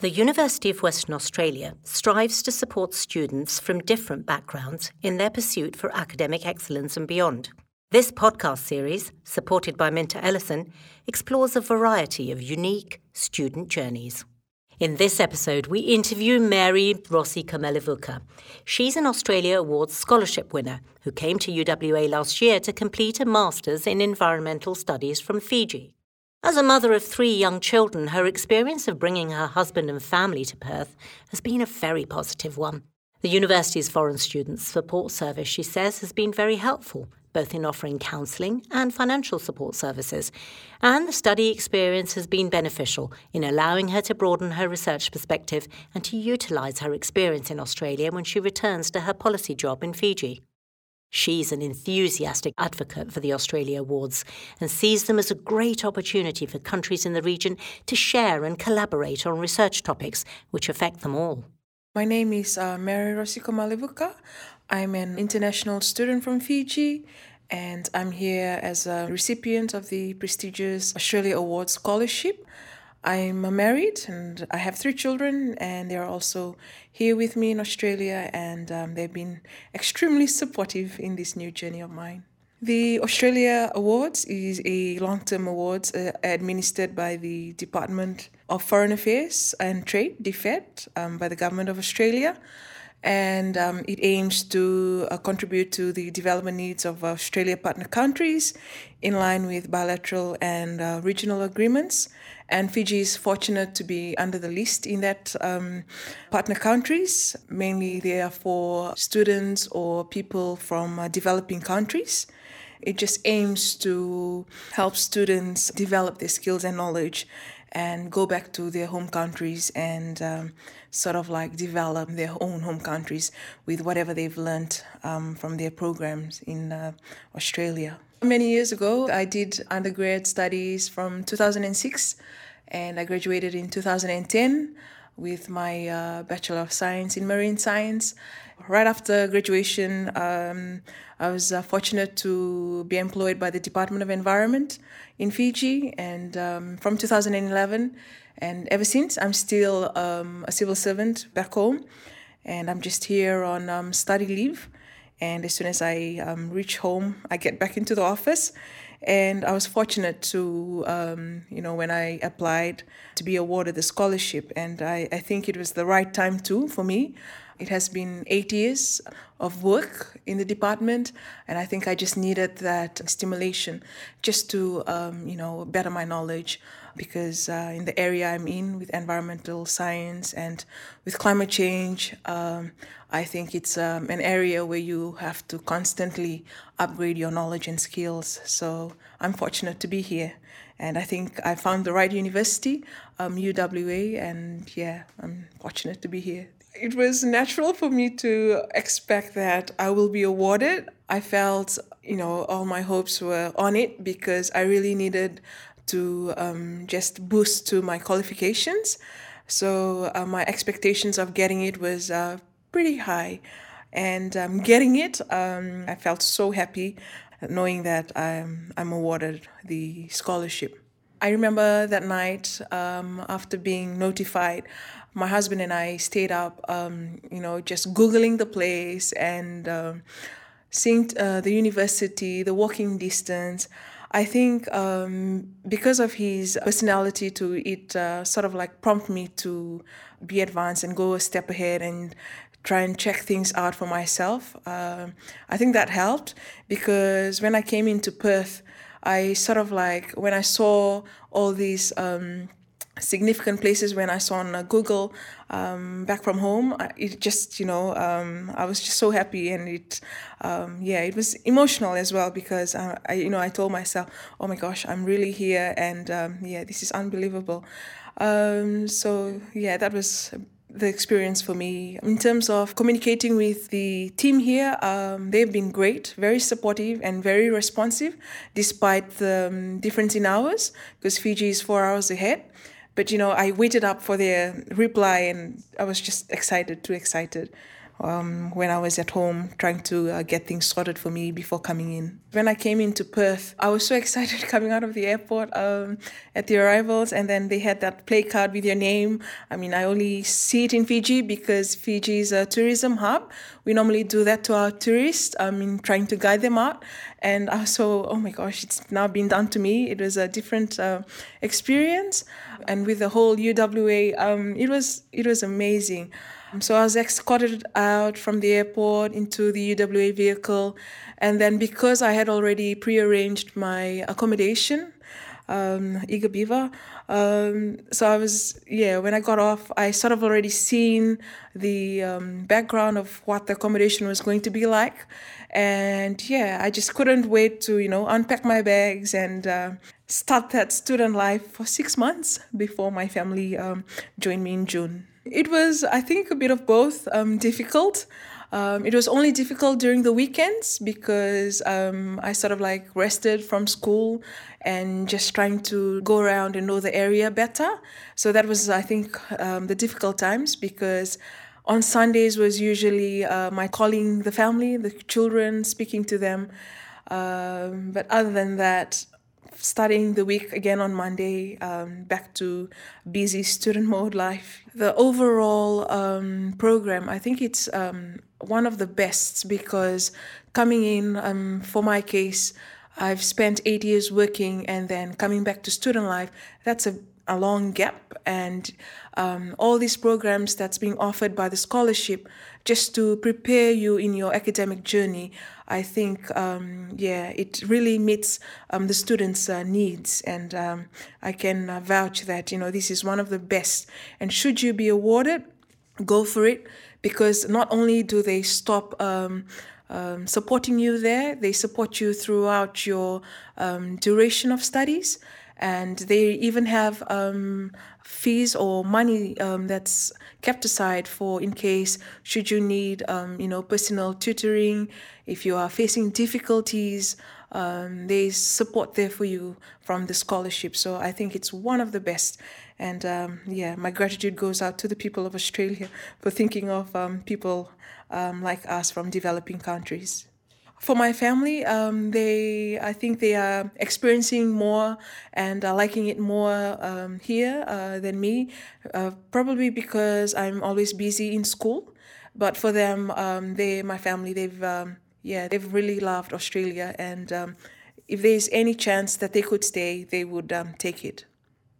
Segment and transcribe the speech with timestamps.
[0.00, 5.74] The University of Western Australia strives to support students from different backgrounds in their pursuit
[5.74, 7.48] for academic excellence and beyond.
[7.92, 10.70] This podcast series, supported by Minter Ellison,
[11.06, 14.26] explores a variety of unique student journeys.
[14.78, 18.20] In this episode, we interview Mary Rossi Komelevuka.
[18.66, 23.24] She's an Australia Awards scholarship winner who came to UWA last year to complete a
[23.24, 25.94] Master's in Environmental Studies from Fiji.
[26.42, 30.44] As a mother of three young children, her experience of bringing her husband and family
[30.44, 30.96] to Perth
[31.30, 32.84] has been a very positive one.
[33.22, 37.98] The university's Foreign Students Support Service, she says, has been very helpful, both in offering
[37.98, 40.30] counselling and financial support services.
[40.80, 45.66] And the study experience has been beneficial in allowing her to broaden her research perspective
[45.94, 49.92] and to utilise her experience in Australia when she returns to her policy job in
[49.92, 50.42] Fiji.
[51.10, 54.24] She's an enthusiastic advocate for the Australia Awards
[54.60, 57.56] and sees them as a great opportunity for countries in the region
[57.86, 61.44] to share and collaborate on research topics which affect them all.
[61.94, 64.14] My name is uh, Mary Rossi Komelevuka.
[64.68, 67.06] I'm an international student from Fiji
[67.50, 72.44] and I'm here as a recipient of the prestigious Australia Awards Scholarship.
[73.06, 76.56] I'm married and I have three children, and they're also
[76.90, 81.80] here with me in Australia, and um, they've been extremely supportive in this new journey
[81.80, 82.24] of mine.
[82.60, 88.90] The Australia Awards is a long term award uh, administered by the Department of Foreign
[88.90, 92.36] Affairs and Trade, DFAT, um, by the Government of Australia.
[93.06, 98.52] And um, it aims to uh, contribute to the development needs of Australia partner countries
[99.00, 102.08] in line with bilateral and uh, regional agreements
[102.48, 105.84] and Fiji is fortunate to be under the list in that um,
[106.30, 107.34] partner countries.
[107.48, 112.26] Mainly, they are for students or people from uh, developing countries.
[112.80, 117.26] It just aims to help students develop their skills and knowledge
[117.76, 120.52] and go back to their home countries and um,
[120.90, 123.30] sort of like develop their own home countries
[123.66, 126.92] with whatever they've learned um, from their programs in uh,
[127.34, 127.98] Australia.
[128.22, 132.16] Many years ago, I did undergrad studies from 2006
[132.68, 134.74] and I graduated in 2010
[135.16, 138.14] with my uh, Bachelor of Science in Marine Science.
[138.68, 140.82] Right after graduation, um,
[141.18, 144.78] I was uh, fortunate to be employed by the Department of Environment
[145.18, 147.96] in Fiji, and um, from 2011,
[148.38, 151.84] and ever since, I'm still um, a civil servant back home,
[152.44, 154.68] and I'm just here on um, study leave.
[155.20, 158.52] And as soon as I um, reach home, I get back into the office.
[159.02, 162.82] And I was fortunate to, um, you know, when I applied
[163.16, 164.52] to be awarded the scholarship.
[164.56, 167.14] And I, I think it was the right time too for me.
[167.58, 169.00] It has been eight years
[169.38, 171.12] of work in the department,
[171.48, 173.82] and I think I just needed that stimulation
[174.22, 176.60] just to, um, you know, better my knowledge
[176.96, 180.64] because uh, in the area I'm in with environmental science and
[181.04, 182.72] with climate change, um,
[183.10, 186.44] I think it's um, an area where you have to constantly
[186.78, 188.40] upgrade your knowledge and skills.
[188.44, 190.34] So I'm fortunate to be here.
[190.78, 192.84] And I think I found the right university,
[193.18, 196.48] um, UWA, and yeah, I'm fortunate to be here.
[196.80, 200.88] It was natural for me to expect that I will be awarded.
[201.08, 205.40] I felt, you know, all my hopes were on it because I really needed
[205.86, 208.98] to um, just boost to my qualifications.
[209.46, 212.38] So uh, my expectations of getting it was uh,
[212.72, 213.40] pretty high,
[213.92, 216.96] and um, getting it, um, I felt so happy
[217.48, 220.85] knowing that I'm, I'm awarded the scholarship.
[221.26, 224.62] I remember that night um, after being notified,
[225.12, 230.02] my husband and I stayed up, um, you know, just Googling the place and um,
[230.70, 233.68] seeing uh, the university, the walking distance.
[234.12, 239.26] I think um, because of his personality, to it uh, sort of like prompt me
[239.44, 239.82] to
[240.24, 242.14] be advanced and go a step ahead and
[242.62, 244.54] try and check things out for myself.
[244.64, 245.08] Uh,
[245.48, 246.34] I think that helped
[246.68, 248.62] because when I came into Perth,
[249.06, 252.48] I sort of like when I saw all these um,
[252.98, 255.12] significant places when I saw on uh, Google
[255.50, 256.76] um, back from home.
[256.96, 260.00] It just, you know, um, I was just so happy and it,
[260.40, 264.08] um, yeah, it was emotional as well because I, I, you know, I told myself,
[264.40, 267.64] oh my gosh, I'm really here and um, yeah, this is unbelievable.
[268.18, 270.32] Um, so yeah, that was
[270.78, 271.98] the experience for me.
[272.02, 277.22] In terms of communicating with the team here, um, they've been great, very supportive and
[277.22, 278.16] very responsive
[278.54, 282.44] despite the um, difference in hours because Fiji is four hours ahead.
[282.94, 286.94] But you know, I waited up for their reply and I was just excited, too
[286.94, 287.50] excited.
[288.00, 291.58] Um, when I was at home trying to uh, get things sorted for me before
[291.58, 292.20] coming in.
[292.32, 295.98] When I came into Perth, I was so excited coming out of the airport um,
[296.34, 299.22] at the arrivals, and then they had that play card with your name.
[299.50, 303.30] I mean, I only see it in Fiji because Fiji is a tourism hub.
[303.64, 306.84] We normally do that to our tourists, I mean, trying to guide them out.
[307.20, 309.90] And I was so, oh my gosh, it's now been done to me.
[309.90, 311.02] It was a different uh,
[311.40, 312.24] experience,
[312.68, 316.12] and with the whole UWA, um, it was it was amazing.
[316.60, 320.76] So I was escorted out from the airport into the UWA vehicle.
[321.18, 324.92] And then because I had already prearranged my accommodation,
[325.48, 326.70] um, Beaver,
[327.08, 331.18] um, so I was, yeah, when I got off, I sort of already seen
[331.54, 335.06] the um, background of what the accommodation was going to be like.
[335.50, 339.70] And yeah, I just couldn't wait to, you know, unpack my bags and uh,
[340.06, 343.84] start that student life for six months before my family um,
[344.18, 345.06] joined me in June.
[345.30, 348.06] It was, I think, a bit of both um, difficult.
[348.52, 353.44] Um, it was only difficult during the weekends because um, I sort of like rested
[353.44, 354.22] from school
[354.60, 357.68] and just trying to go around and know the area better.
[358.14, 361.18] So that was, I think, um, the difficult times because
[361.64, 366.50] on Sundays was usually uh, my calling the family, the children, speaking to them.
[367.10, 369.04] Um, but other than that,
[369.58, 372.68] starting the week again on Monday, um, back to
[373.10, 374.62] busy student mode life.
[374.74, 380.12] The overall um, program, I think it's um, one of the best because
[380.52, 382.52] coming in, um, for my case,
[382.98, 386.30] I've spent eight years working and then coming back to student life,
[386.64, 386.96] that's a
[387.28, 388.72] a long gap and
[389.16, 392.28] um, all these programs that's being offered by the scholarship
[392.64, 395.32] just to prepare you in your academic journey
[395.68, 398.40] i think um, yeah it really meets
[398.70, 400.86] um, the students uh, needs and um,
[401.22, 403.88] i can uh, vouch that you know this is one of the best
[404.20, 405.42] and should you be awarded
[406.04, 406.66] go for it
[407.02, 409.44] because not only do they stop um,
[409.88, 411.36] um, supporting you there.
[411.36, 413.22] They support you throughout your
[413.56, 415.18] um, duration of studies
[415.58, 417.72] and they even have um,
[418.04, 420.12] fees or money um, that's
[420.42, 424.88] kept aside for in case should you need um, you know personal tutoring.
[425.26, 427.16] If you are facing difficulties
[427.52, 430.76] um, there's support there for you from the scholarship.
[430.76, 432.38] So i think it's one of the best.
[432.78, 435.88] And um, yeah my gratitude goes out to the people of australia
[436.20, 437.70] for thinking of um, people
[438.10, 440.26] like us from developing countries
[440.78, 444.98] for my family, um, they I think they are experiencing more
[445.32, 448.50] and are liking it more um, here uh, than me.
[448.94, 451.94] Uh, probably because I'm always busy in school,
[452.34, 457.32] but for them, um, they my family they've um, yeah they've really loved Australia and
[457.32, 457.56] um,
[458.08, 461.24] if there's any chance that they could stay, they would um, take it.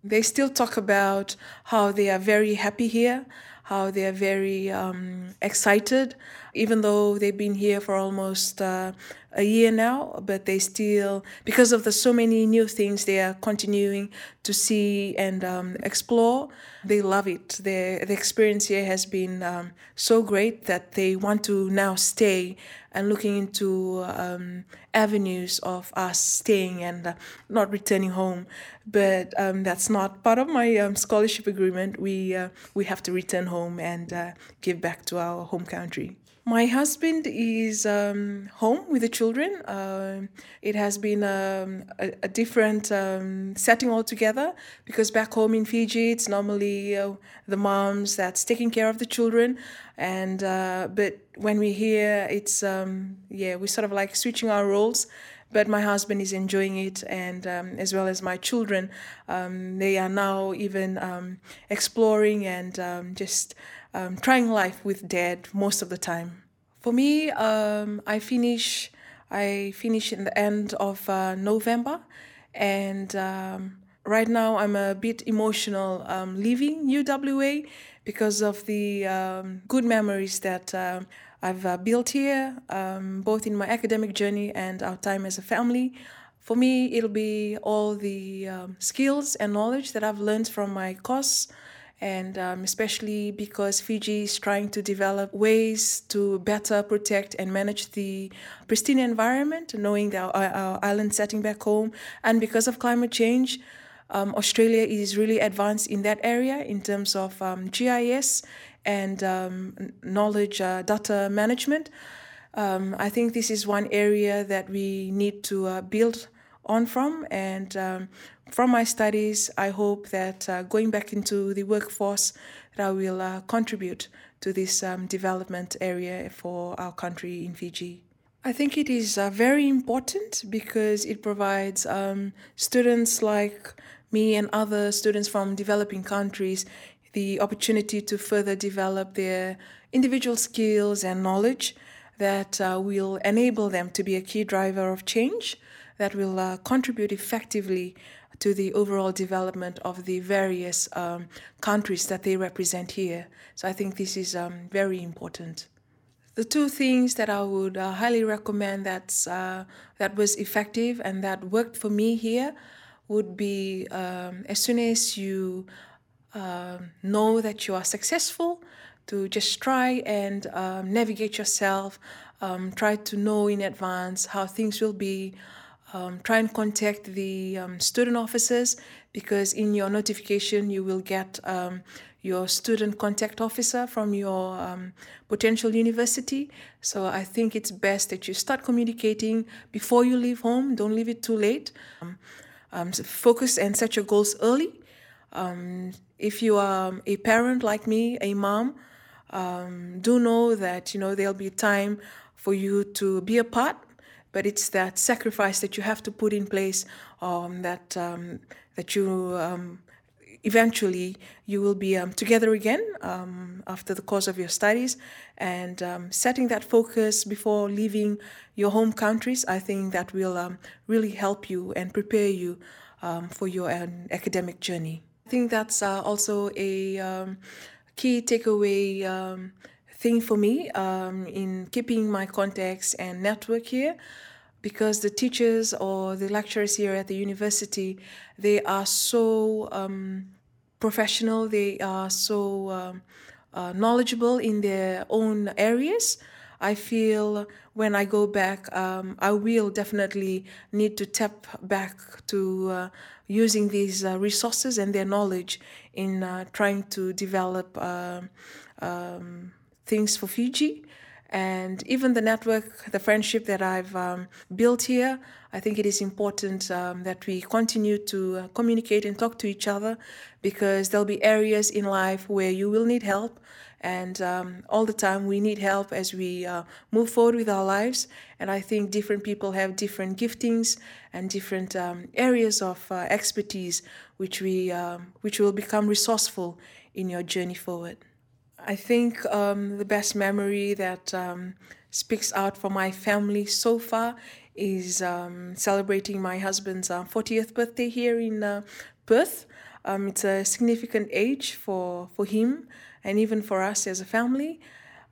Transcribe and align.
They 0.02 0.22
still 0.22 0.48
talk 0.48 0.76
about 0.76 1.36
how 1.64 1.92
they 1.92 2.10
are 2.10 2.18
very 2.18 2.54
happy 2.54 2.88
here, 2.88 3.26
how 3.66 3.90
they 3.90 4.06
are 4.06 4.12
very 4.12 4.70
um, 4.70 5.34
excited, 5.42 6.14
even 6.54 6.82
though 6.82 7.18
they've 7.18 7.36
been 7.36 7.54
here 7.54 7.80
for 7.80 7.96
almost 7.96 8.62
uh, 8.62 8.92
a 9.32 9.42
year 9.42 9.72
now, 9.72 10.22
but 10.24 10.46
they 10.46 10.60
still, 10.60 11.24
because 11.44 11.72
of 11.72 11.82
the 11.82 11.90
so 11.90 12.12
many 12.12 12.46
new 12.46 12.68
things 12.68 13.04
they 13.04 13.20
are 13.20 13.34
continuing 13.34 14.08
to 14.44 14.52
see 14.54 15.16
and 15.18 15.44
um, 15.44 15.76
explore, 15.82 16.48
they 16.84 17.02
love 17.02 17.26
it. 17.26 17.48
The, 17.60 18.04
the 18.06 18.12
experience 18.12 18.68
here 18.68 18.84
has 18.84 19.04
been 19.04 19.42
um, 19.42 19.72
so 19.96 20.22
great 20.22 20.66
that 20.66 20.92
they 20.92 21.16
want 21.16 21.42
to 21.44 21.68
now 21.70 21.96
stay 21.96 22.56
and 22.92 23.08
looking 23.08 23.36
into 23.36 24.04
um, 24.06 24.64
avenues 24.94 25.58
of 25.58 25.92
us 25.94 26.18
staying 26.18 26.82
and 26.82 27.06
uh, 27.08 27.14
not 27.48 27.70
returning 27.70 28.10
home. 28.10 28.46
But 28.86 29.34
um, 29.38 29.64
that's 29.64 29.90
not 29.90 30.22
part 30.22 30.38
of 30.38 30.48
my 30.48 30.76
um, 30.76 30.96
scholarship 30.96 31.46
agreement. 31.46 32.00
We, 32.00 32.34
uh, 32.34 32.48
we 32.72 32.84
have 32.84 33.02
to 33.02 33.12
return 33.12 33.46
home 33.46 33.55
and 33.80 34.12
uh, 34.12 34.30
give 34.60 34.80
back 34.80 35.04
to 35.06 35.18
our 35.18 35.44
home 35.44 35.64
country. 35.64 36.16
My 36.48 36.66
husband 36.66 37.26
is 37.26 37.84
um, 37.86 38.48
home 38.54 38.88
with 38.88 39.02
the 39.02 39.08
children. 39.08 39.62
Uh, 39.62 40.28
it 40.62 40.76
has 40.76 40.96
been 40.96 41.24
um, 41.24 41.82
a, 41.98 42.12
a, 42.22 42.28
different 42.28 42.92
um, 42.92 43.56
setting 43.56 43.90
altogether 43.90 44.54
because 44.84 45.10
back 45.10 45.34
home 45.34 45.54
in 45.54 45.64
Fiji, 45.64 46.12
it's 46.12 46.28
normally 46.28 46.96
uh, 46.96 47.14
the 47.48 47.56
moms 47.56 48.14
that's 48.14 48.44
taking 48.44 48.70
care 48.70 48.88
of 48.88 48.98
the 48.98 49.06
children, 49.06 49.58
and 49.98 50.44
uh, 50.44 50.86
but 50.94 51.18
when 51.36 51.58
we're 51.58 51.80
here, 51.88 52.28
it's 52.30 52.62
um, 52.62 53.16
yeah, 53.28 53.56
we 53.56 53.66
sort 53.66 53.84
of 53.84 53.90
like 53.90 54.14
switching 54.14 54.48
our 54.48 54.68
roles. 54.68 55.08
But 55.52 55.68
my 55.68 55.80
husband 55.80 56.20
is 56.20 56.32
enjoying 56.32 56.76
it, 56.76 57.02
and 57.08 57.46
um, 57.46 57.78
as 57.78 57.94
well 57.94 58.06
as 58.08 58.20
my 58.20 58.36
children, 58.36 58.90
um, 59.28 59.78
they 59.78 59.96
are 59.96 60.08
now 60.08 60.52
even 60.52 60.98
exploring 61.70 62.46
and 62.46 63.16
just 63.16 63.54
um, 63.94 64.16
trying 64.16 64.50
life 64.50 64.84
with 64.84 65.08
dad 65.08 65.48
most 65.52 65.82
of 65.82 65.88
the 65.88 65.98
time. 65.98 66.42
For 66.80 66.92
me, 66.92 67.30
um, 67.30 68.02
I 68.06 68.18
finish 68.18 68.90
I 69.30 69.72
finish 69.74 70.12
in 70.12 70.22
the 70.24 70.38
end 70.38 70.74
of 70.74 71.08
uh, 71.08 71.34
November, 71.34 72.00
and 72.54 73.14
um, 73.16 73.78
right 74.04 74.28
now 74.28 74.56
I'm 74.56 74.76
a 74.76 74.94
bit 74.94 75.22
emotional 75.26 76.04
um, 76.06 76.40
leaving 76.40 76.88
UWA 76.88 77.66
because 78.04 78.40
of 78.40 78.64
the 78.66 79.06
um, 79.06 79.62
good 79.66 79.84
memories 79.84 80.38
that 80.40 80.72
uh, 80.74 81.00
I've 81.42 81.66
uh, 81.66 81.76
built 81.76 82.10
here, 82.10 82.56
um, 82.68 83.22
both 83.22 83.46
in 83.46 83.54
my 83.54 83.66
academic 83.66 84.14
journey 84.14 84.54
and 84.54 84.82
our 84.82 84.96
time 84.96 85.26
as 85.26 85.38
a 85.38 85.42
family. 85.42 85.94
For 86.40 86.56
me, 86.56 86.94
it'll 86.96 87.10
be 87.10 87.56
all 87.62 87.94
the 87.94 88.48
um, 88.48 88.76
skills 88.78 89.34
and 89.36 89.52
knowledge 89.52 89.92
that 89.92 90.04
I've 90.04 90.20
learned 90.20 90.48
from 90.48 90.72
my 90.72 90.94
course 90.94 91.48
and 92.00 92.36
um, 92.36 92.62
especially 92.62 93.30
because 93.30 93.80
Fiji 93.80 94.24
is 94.24 94.38
trying 94.38 94.68
to 94.70 94.82
develop 94.82 95.32
ways 95.32 96.00
to 96.08 96.38
better 96.40 96.82
protect 96.82 97.34
and 97.38 97.52
manage 97.52 97.92
the 97.92 98.30
pristine 98.66 98.98
environment, 98.98 99.74
knowing 99.74 100.14
our, 100.14 100.30
our 100.34 100.78
island 100.82 101.14
setting 101.14 101.40
back 101.40 101.62
home, 101.62 101.92
and 102.22 102.40
because 102.40 102.68
of 102.68 102.78
climate 102.78 103.10
change. 103.10 103.58
Um, 104.08 104.36
Australia 104.36 104.84
is 104.84 105.16
really 105.16 105.40
advanced 105.40 105.88
in 105.88 106.02
that 106.02 106.20
area 106.22 106.58
in 106.58 106.80
terms 106.80 107.16
of 107.16 107.42
um, 107.42 107.66
GIS 107.66 108.42
and 108.86 109.22
um, 109.22 109.92
knowledge 110.02 110.60
uh, 110.60 110.82
data 110.82 111.28
management. 111.30 111.90
Um, 112.54 112.96
I 112.98 113.10
think 113.10 113.34
this 113.34 113.50
is 113.50 113.66
one 113.66 113.88
area 113.90 114.44
that 114.44 114.70
we 114.70 115.10
need 115.10 115.42
to 115.44 115.66
uh, 115.66 115.80
build 115.82 116.28
on 116.64 116.86
from. 116.86 117.26
And 117.30 117.76
um, 117.76 118.08
from 118.50 118.70
my 118.70 118.84
studies, 118.84 119.50
I 119.58 119.68
hope 119.70 120.08
that 120.08 120.48
uh, 120.48 120.62
going 120.62 120.90
back 120.90 121.12
into 121.12 121.52
the 121.52 121.64
workforce, 121.64 122.32
that 122.76 122.86
I 122.86 122.92
will 122.92 123.20
uh, 123.20 123.40
contribute 123.42 124.08
to 124.40 124.52
this 124.52 124.82
um, 124.82 125.06
development 125.06 125.76
area 125.80 126.30
for 126.30 126.78
our 126.80 126.92
country 126.92 127.44
in 127.44 127.54
Fiji. 127.54 128.02
I 128.44 128.52
think 128.52 128.78
it 128.78 128.88
is 128.88 129.18
uh, 129.18 129.28
very 129.30 129.68
important 129.68 130.44
because 130.48 131.04
it 131.04 131.20
provides 131.20 131.84
um, 131.84 132.32
students 132.54 133.20
like 133.20 133.74
me 134.12 134.36
and 134.36 134.48
other 134.52 134.92
students 134.92 135.28
from 135.28 135.56
developing 135.56 136.04
countries 136.04 136.64
the 137.12 137.40
opportunity 137.40 138.00
to 138.00 138.18
further 138.18 138.54
develop 138.54 139.14
their 139.14 139.58
individual 139.92 140.36
skills 140.36 141.04
and 141.04 141.22
knowledge 141.22 141.74
that 142.18 142.60
uh, 142.60 142.80
will 142.82 143.16
enable 143.16 143.68
them 143.68 143.90
to 143.90 144.02
be 144.02 144.16
a 144.16 144.20
key 144.20 144.44
driver 144.44 144.92
of 144.92 145.04
change 145.04 145.58
that 145.98 146.14
will 146.14 146.38
uh, 146.38 146.56
contribute 146.58 147.12
effectively 147.12 147.94
to 148.38 148.52
the 148.52 148.72
overall 148.74 149.12
development 149.12 149.78
of 149.80 150.04
the 150.04 150.20
various 150.20 150.88
um, 150.92 151.26
countries 151.60 152.06
that 152.06 152.22
they 152.22 152.36
represent 152.36 152.92
here. 152.92 153.26
So 153.54 153.66
I 153.68 153.72
think 153.72 153.96
this 153.96 154.16
is 154.16 154.36
um, 154.36 154.68
very 154.70 155.02
important. 155.02 155.68
The 156.34 156.44
two 156.44 156.68
things 156.68 157.14
that 157.14 157.30
I 157.30 157.42
would 157.42 157.78
uh, 157.78 157.92
highly 157.92 158.22
recommend 158.22 158.84
that's, 158.84 159.26
uh, 159.26 159.64
that 159.96 160.16
was 160.16 160.36
effective 160.36 161.00
and 161.02 161.24
that 161.24 161.44
worked 161.44 161.78
for 161.78 161.88
me 161.88 162.16
here 162.16 162.54
would 163.08 163.36
be 163.36 163.86
um, 163.90 164.44
as 164.46 164.58
soon 164.58 164.78
as 164.78 165.16
you 165.16 165.66
uh, 166.36 166.78
know 167.02 167.40
that 167.40 167.66
you 167.66 167.74
are 167.74 167.84
successful, 167.84 168.60
to 169.06 169.28
just 169.28 169.60
try 169.60 170.02
and 170.04 170.46
um, 170.48 170.92
navigate 170.92 171.38
yourself, 171.38 171.98
um, 172.40 172.72
try 172.72 172.96
to 172.96 173.16
know 173.16 173.48
in 173.48 173.60
advance 173.62 174.26
how 174.26 174.46
things 174.46 174.80
will 174.80 174.92
be. 174.92 175.34
Um, 175.92 176.18
try 176.24 176.38
and 176.38 176.52
contact 176.52 177.04
the 177.04 177.58
um, 177.58 177.80
student 177.80 178.16
officers 178.16 178.76
because 179.12 179.52
in 179.52 179.72
your 179.72 179.88
notification 179.88 180.68
you 180.68 180.82
will 180.82 181.00
get 181.00 181.38
um, 181.44 181.82
your 182.22 182.48
student 182.48 182.98
contact 182.98 183.40
officer 183.40 183.86
from 183.86 184.12
your 184.12 184.58
um, 184.58 184.92
potential 185.28 185.74
university. 185.74 186.50
So 186.80 187.06
I 187.06 187.22
think 187.22 187.54
it's 187.54 187.70
best 187.70 188.10
that 188.10 188.26
you 188.26 188.34
start 188.34 188.64
communicating 188.64 189.46
before 189.70 190.04
you 190.04 190.16
leave 190.16 190.40
home. 190.40 190.74
Don't 190.74 190.94
leave 190.94 191.08
it 191.08 191.22
too 191.22 191.36
late. 191.36 191.70
Um, 192.02 192.18
um, 192.72 192.92
so 192.92 193.04
focus 193.04 193.56
and 193.56 193.76
set 193.76 193.94
your 193.94 194.04
goals 194.04 194.34
early. 194.40 194.72
Um, 196.18 196.26
if 196.26 196.42
you 196.42 196.56
are 196.56 197.00
a 197.06 197.16
parent 197.16 197.62
like 197.62 197.86
me, 197.86 198.18
a 198.20 198.34
mom, 198.34 198.74
um, 199.30 200.00
do 200.00 200.18
know 200.18 200.54
that 200.54 200.94
you 200.94 201.00
know 201.00 201.14
there'll 201.14 201.34
be 201.34 201.50
time 201.50 201.98
for 202.34 202.54
you 202.54 202.84
to 202.84 203.20
be 203.22 203.38
apart, 203.38 203.76
but 204.32 204.46
it's 204.46 204.68
that 204.70 204.98
sacrifice 204.98 205.60
that 205.60 205.76
you 205.76 205.82
have 205.82 206.02
to 206.02 206.10
put 206.10 206.32
in 206.32 206.46
place 206.46 206.86
um, 207.20 207.62
that 207.62 207.96
that 208.76 208.94
you 208.94 209.36
eventually 210.44 211.16
you 211.46 211.60
will 211.60 211.74
be 211.74 211.96
um, 211.96 212.12
together 212.12 212.52
again 212.52 212.80
um, 213.00 213.62
after 213.66 213.94
the 213.94 214.02
course 214.02 214.28
of 214.28 214.38
your 214.38 214.48
studies. 214.48 214.96
And 215.38 215.82
um, 215.82 216.12
setting 216.12 216.48
that 216.48 216.62
focus 216.64 217.24
before 217.24 217.68
leaving 217.68 218.18
your 218.54 218.70
home 218.70 218.92
countries 218.92 219.44
i 219.48 219.58
think 219.58 219.92
that 219.92 220.12
will 220.12 220.36
um, 220.36 220.58
really 220.86 221.10
help 221.10 221.50
you 221.50 221.72
and 221.74 221.92
prepare 221.92 222.28
you 222.28 222.58
um, 223.02 223.28
for 223.28 223.46
your 223.48 223.70
um, 223.70 224.06
academic 224.10 224.60
journey 224.60 225.02
i 225.26 225.28
think 225.28 225.50
that's 225.50 225.82
uh, 225.82 226.00
also 226.02 226.50
a 226.56 227.36
key 227.96 228.22
takeaway 228.22 229.50
thing 229.98 230.20
for 230.20 230.36
me 230.36 230.70
in 231.40 231.66
keeping 231.72 232.10
my 232.10 232.26
contacts 232.26 232.94
and 232.94 233.22
network 233.22 233.66
here 233.66 233.96
because 234.62 235.00
the 235.00 235.10
teachers 235.10 235.74
or 235.74 236.16
the 236.16 236.28
lecturers 236.28 236.76
here 236.76 236.94
at 236.94 237.06
the 237.08 237.14
university 237.14 237.98
they 238.38 238.62
are 238.62 238.86
so 238.86 239.68
um, 239.72 240.26
professional, 240.80 241.48
they 241.48 241.78
are 241.78 242.10
so 242.10 242.70
um, 242.70 243.02
uh, 243.54 243.72
knowledgeable 243.72 244.38
in 244.38 244.60
their 244.60 245.06
own 245.08 245.50
areas. 245.56 246.18
I 246.60 246.74
feel 246.74 247.46
when 247.74 247.94
I 247.94 248.04
go 248.04 248.26
back, 248.26 248.74
um, 248.74 249.16
I 249.18 249.32
will 249.32 249.70
definitely 249.70 250.44
need 250.72 250.96
to 250.98 251.06
tap 251.06 251.46
back 251.62 251.96
to 252.28 252.70
uh, 252.70 252.88
using 253.26 253.68
these 253.68 254.04
uh, 254.04 254.18
resources 254.18 254.78
and 254.78 254.94
their 254.94 255.04
knowledge 255.04 255.60
in 255.92 256.22
uh, 256.22 256.44
trying 256.52 256.84
to 256.84 257.12
develop 257.12 257.76
uh, 257.78 258.22
um, 258.80 259.52
things 259.84 260.16
for 260.16 260.26
Fiji 260.26 260.84
and 261.30 261.82
even 261.86 262.14
the 262.14 262.20
network, 262.20 262.90
the 262.92 262.98
friendship 262.98 263.46
that 263.46 263.60
I've 263.60 263.94
um, 263.96 264.28
built 264.54 264.82
here, 264.82 265.18
I 265.52 265.60
think 265.60 265.78
it 265.78 265.86
is 265.86 266.00
important 266.00 266.70
um, 266.70 267.02
that 267.02 267.26
we 267.26 267.40
continue 267.40 267.98
to 267.98 268.36
uh, 268.36 268.48
communicate 268.54 269.04
and 269.04 269.18
talk 269.18 269.38
to 269.40 269.46
each 269.46 269.66
other 269.66 269.98
because 270.42 270.88
there'll 270.88 271.04
be 271.04 271.22
areas 271.24 271.70
in 271.70 271.84
life 271.84 272.28
where 272.28 272.50
you 272.50 272.70
will 272.70 272.84
need 272.84 273.02
help. 273.02 273.40
And 273.86 274.20
um, 274.20 274.64
all 274.68 274.84
the 274.84 274.92
time, 274.92 275.28
we 275.28 275.38
need 275.38 275.58
help 275.58 275.92
as 275.92 276.12
we 276.12 276.44
uh, 276.44 276.64
move 276.90 277.08
forward 277.08 277.36
with 277.36 277.48
our 277.48 277.64
lives. 277.64 278.08
And 278.40 278.50
I 278.50 278.58
think 278.58 278.90
different 278.90 279.22
people 279.22 279.52
have 279.52 279.76
different 279.76 280.18
giftings 280.18 280.76
and 281.12 281.30
different 281.30 281.76
um, 281.76 282.08
areas 282.14 282.60
of 282.60 282.84
uh, 282.90 283.06
expertise, 283.08 283.82
which 284.16 284.42
we 284.42 284.72
um, 284.72 285.12
which 285.20 285.38
will 285.38 285.52
become 285.52 285.86
resourceful 285.86 286.58
in 286.94 287.08
your 287.08 287.22
journey 287.22 287.54
forward. 287.54 287.98
I 288.58 288.74
think 288.74 289.24
um, 289.26 289.78
the 289.78 289.84
best 289.84 290.16
memory 290.16 290.74
that 290.74 291.14
um, 291.14 291.54
speaks 291.92 292.32
out 292.32 292.56
for 292.56 292.70
my 292.70 292.90
family 292.90 293.46
so 293.46 293.78
far 293.78 294.16
is 294.56 294.96
celebrating 295.54 296.20
my 296.20 296.38
husband's 296.38 296.90
uh, 296.90 297.04
40th 297.04 297.54
birthday 297.54 297.88
here 297.88 298.18
in 298.18 298.42
uh, 298.42 298.62
Perth. 299.04 299.46
It's 299.88 300.24
a 300.24 300.44
significant 300.44 301.08
age 301.12 301.54
for, 301.54 302.08
for 302.16 302.24
him 302.24 302.66
and 303.06 303.18
even 303.18 303.40
for 303.40 303.62
us 303.62 303.86
as 303.86 304.00
a 304.00 304.04
family. 304.04 304.60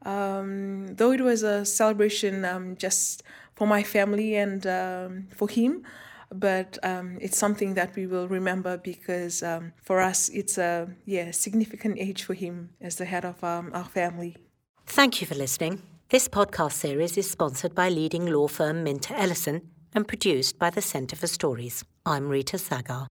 Um, 0.03 0.89
though 0.97 1.13
it 1.13 1.23
was 1.23 1.43
a 1.43 1.65
celebration 1.65 2.45
um, 2.45 2.77
just 2.77 3.23
for 3.55 3.67
my 3.67 3.83
family 3.83 4.37
and 4.37 4.63
for 5.39 5.49
him, 5.49 5.83
but 6.35 6.79
um, 6.83 7.19
it's 7.21 7.39
something 7.39 7.75
that 7.75 7.95
we 7.95 8.07
will 8.07 8.29
remember 8.29 8.77
because 8.77 9.43
um, 9.43 9.73
for 9.83 10.01
us 10.01 10.29
it's 10.31 10.59
a 10.59 10.89
yeah 11.07 11.31
significant 11.31 11.97
age 11.99 12.25
for 12.25 12.35
him 12.35 12.71
as 12.81 12.97
the 12.97 13.05
head 13.05 13.25
of 13.25 13.43
um, 13.43 13.71
our 13.73 13.85
family. 13.85 14.37
Thank 14.87 15.21
you 15.21 15.27
for 15.27 15.35
listening. 15.35 15.83
This 16.11 16.29
podcast 16.29 16.73
series 16.73 17.17
is 17.17 17.31
sponsored 17.31 17.75
by 17.75 17.89
leading 17.89 18.27
law 18.27 18.49
firm 18.49 18.85
Minter 18.85 19.15
Ellison 19.17 19.63
and 19.95 20.07
produced 20.07 20.59
by 20.59 20.71
the 20.71 20.83
Centre 20.83 21.17
for 21.17 21.27
Stories. 21.27 21.85
I'm 22.05 22.29
Rita 22.29 22.59
Sagar. 22.59 23.07